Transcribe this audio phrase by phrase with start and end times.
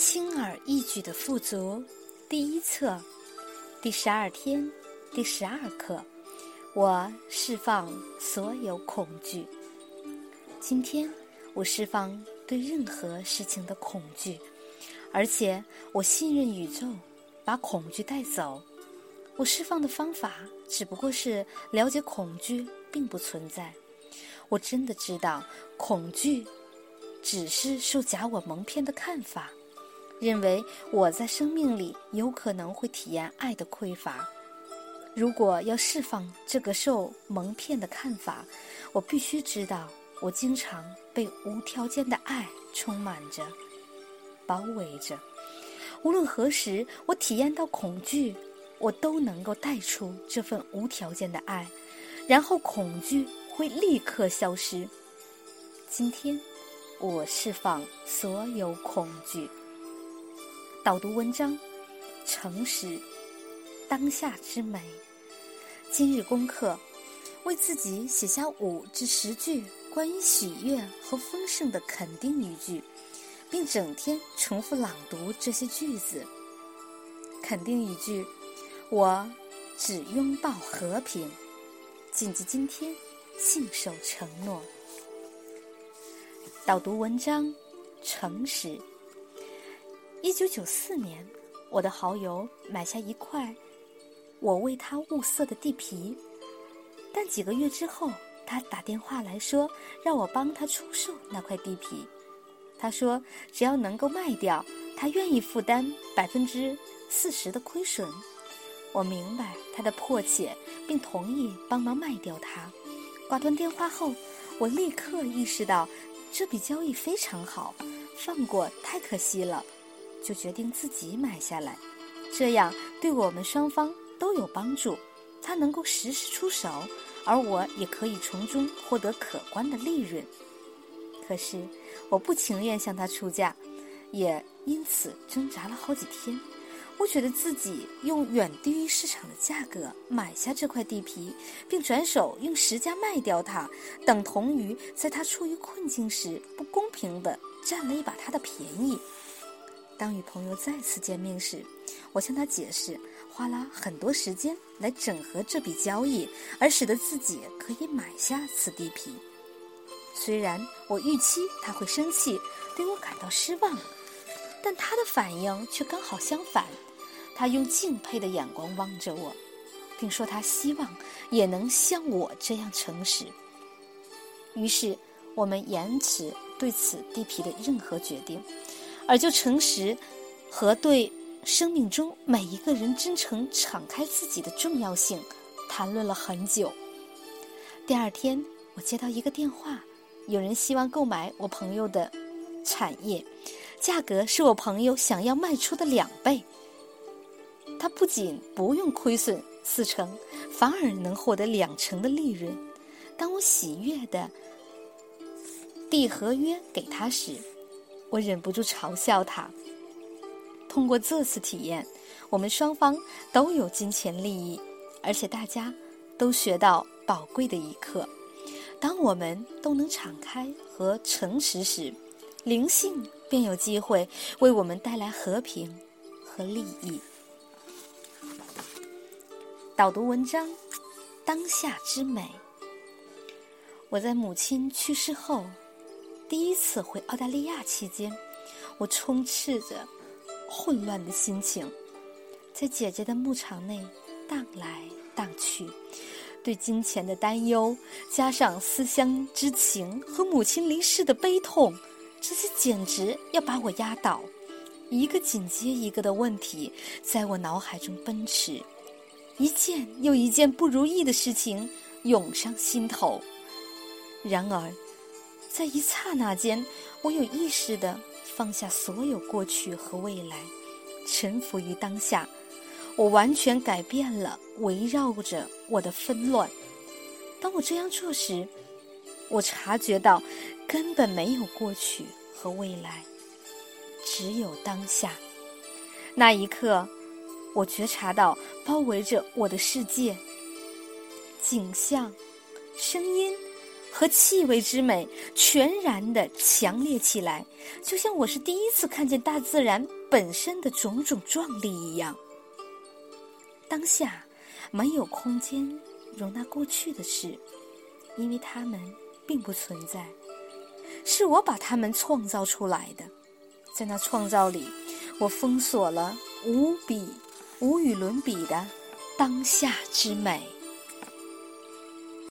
[0.00, 1.84] 轻而易举的富足，
[2.26, 2.98] 第一册，
[3.82, 4.66] 第十二天，
[5.12, 6.02] 第十二课，
[6.72, 7.86] 我释放
[8.18, 9.44] 所有恐惧。
[10.58, 11.12] 今天，
[11.52, 14.40] 我释放对任何事情的恐惧，
[15.12, 16.86] 而且我信任宇宙，
[17.44, 18.62] 把恐惧带走。
[19.36, 20.36] 我释放的方法
[20.66, 23.70] 只不过是了解恐惧并不存在。
[24.48, 25.44] 我真的知道
[25.76, 26.42] 恐惧。
[27.22, 29.50] 只是受假我蒙骗的看法，
[30.20, 34.28] 认为我在生命里有可能会体验爱的匮乏。
[35.14, 38.44] 如果要释放这个受蒙骗的看法，
[38.92, 39.88] 我必须知道，
[40.20, 43.44] 我经常被无条件的爱充满着、
[44.46, 45.18] 包围着。
[46.02, 48.34] 无论何时我体验到恐惧，
[48.78, 51.66] 我都能够带出这份无条件的爱，
[52.28, 54.88] 然后恐惧会立刻消失。
[55.88, 56.38] 今天。
[57.02, 59.48] 我释放所有恐惧。
[60.82, 61.58] 导读文章：
[62.24, 62.98] 诚实，
[63.86, 64.80] 当下之美。
[65.92, 66.78] 今日功课：
[67.44, 72.82] 为自己写下五至十句关于喜悦和丰盛的肯定语句，
[73.50, 76.26] 并整天重复朗读这些句子。
[77.42, 78.24] 肯定语句：
[78.88, 79.30] 我
[79.76, 81.30] 只拥抱和平。
[82.10, 82.94] 谨记今天，
[83.38, 84.62] 信守承诺。
[86.64, 87.54] 导读文章：
[88.02, 88.80] 诚实。
[90.22, 91.26] 一九九四年，
[91.70, 93.54] 我的好友买下一块
[94.38, 96.14] 我为他物色的地皮，
[97.12, 98.10] 但几个月之后，
[98.46, 99.68] 他打电话来说
[100.04, 102.06] 让我帮他出售那块地皮。
[102.78, 106.76] 他说只要能够卖掉，他愿意负担百分之
[107.08, 108.06] 四十的亏损。
[108.92, 110.54] 我明白他的迫切，
[110.86, 112.70] 并同意帮忙卖掉它。
[113.26, 114.14] 挂断电话后，
[114.58, 115.88] 我立刻意识到。
[116.32, 117.74] 这笔交易非常好，
[118.16, 119.64] 放过太可惜了，
[120.22, 121.76] 就决定自己买下来，
[122.36, 124.96] 这样对我们双方都有帮助。
[125.42, 126.68] 他能够实时出手，
[127.24, 130.22] 而我也可以从中获得可观的利润。
[131.26, 131.58] 可是
[132.10, 133.56] 我不情愿向他出价，
[134.10, 136.38] 也因此挣扎了好几天。
[136.98, 141.34] 我觉得自己用远低于市场的价格买下这块地皮，
[141.66, 143.66] 并转手用实价卖掉它，
[144.04, 148.54] 等同于在他处于困境时不公平地占了一把他的便
[148.86, 148.98] 宜。
[150.00, 151.62] 当与朋友再次见面时，
[152.12, 152.98] 我向他解释，
[153.30, 156.26] 花了很多时间来整合这笔交易，
[156.58, 159.14] 而使得自己可以买下此地皮。
[160.14, 162.40] 虽然我预期他会生气，
[162.74, 163.78] 对我感到失望，
[164.64, 166.64] 但他的反应却刚好相反。
[167.36, 169.30] 他用敬佩的眼光望着我，
[169.98, 170.96] 并说他希望
[171.30, 173.26] 也能像我这样诚实。
[174.54, 174.96] 于是，
[175.34, 178.42] 我们延迟对此地皮的任何决定，
[179.06, 179.96] 而就诚实
[180.50, 181.12] 和对
[181.44, 185.20] 生命中每一个人真诚敞开自己的重要性
[185.68, 186.72] 谈论了很久。
[187.86, 188.44] 第二天，
[188.74, 189.82] 我接到一个电话，
[190.28, 192.10] 有人希望购买我朋友的
[192.64, 193.24] 产业，
[193.80, 196.42] 价格是我朋友想要卖出的两倍。
[197.78, 200.08] 他不仅不用亏损四成，
[200.52, 202.54] 反而能获得两成的利润。
[203.16, 204.30] 当我喜悦的
[205.90, 207.32] 递合约给他时，
[208.10, 209.48] 我忍不住嘲笑他。
[210.68, 211.86] 通过这次体验，
[212.28, 212.96] 我们双方
[213.32, 214.60] 都有金钱利益，
[215.02, 215.72] 而且大家
[216.18, 218.08] 都学到宝贵的一课：
[218.78, 221.92] 当我们都能敞开和诚实时，
[222.44, 225.76] 灵性便有机会为我们带来和平
[226.24, 227.00] 和利益。
[229.74, 230.48] 导读文章：
[231.24, 232.28] 当下之美。
[233.88, 235.44] 我在母亲去世后
[236.30, 238.16] 第一次回澳大利亚期间，
[238.78, 239.84] 我充斥着
[240.48, 241.68] 混乱的心情，
[242.54, 243.84] 在姐姐的牧场内
[244.28, 245.68] 荡来荡去，
[246.44, 247.76] 对金钱的担忧，
[248.12, 251.74] 加上思乡之情和母亲离世的悲痛，
[252.20, 254.20] 这些简直要把我压倒。
[254.88, 256.72] 一个紧接一个的问题
[257.02, 258.62] 在我脑海中奔驰。
[259.36, 261.68] 一件又一件不如意的事情
[262.04, 263.20] 涌上心头，
[264.22, 264.72] 然而，
[265.50, 266.64] 在一刹那间，
[267.02, 270.36] 我有意识地放下所有过去和未来，
[271.06, 272.26] 臣服于当下。
[272.96, 276.48] 我完全改变了围绕着我的纷乱。
[277.40, 278.46] 当我这样做时，
[279.28, 280.22] 我察觉到
[280.68, 282.04] 根本没有过去
[282.34, 283.04] 和未来，
[284.06, 285.12] 只有当下。
[286.14, 286.88] 那一刻。
[287.52, 290.16] 我觉察到包围着我的世界，
[291.42, 292.14] 景象、
[292.76, 293.36] 声音
[293.92, 297.44] 和气味之美全然的强烈起来，
[297.82, 302.16] 就像我是第一次看见大自然本身的种种壮丽一样。
[303.68, 304.24] 当下
[304.70, 305.78] 没有空间
[306.16, 307.38] 容纳过去的事，
[308.16, 308.80] 因为它们
[309.26, 310.06] 并不存在，
[311.04, 313.04] 是我把它们创造出来的。
[313.72, 314.66] 在那创造里，
[315.20, 317.08] 我封锁了无比、
[317.60, 318.66] 无与伦比的
[319.16, 320.42] 当下之美。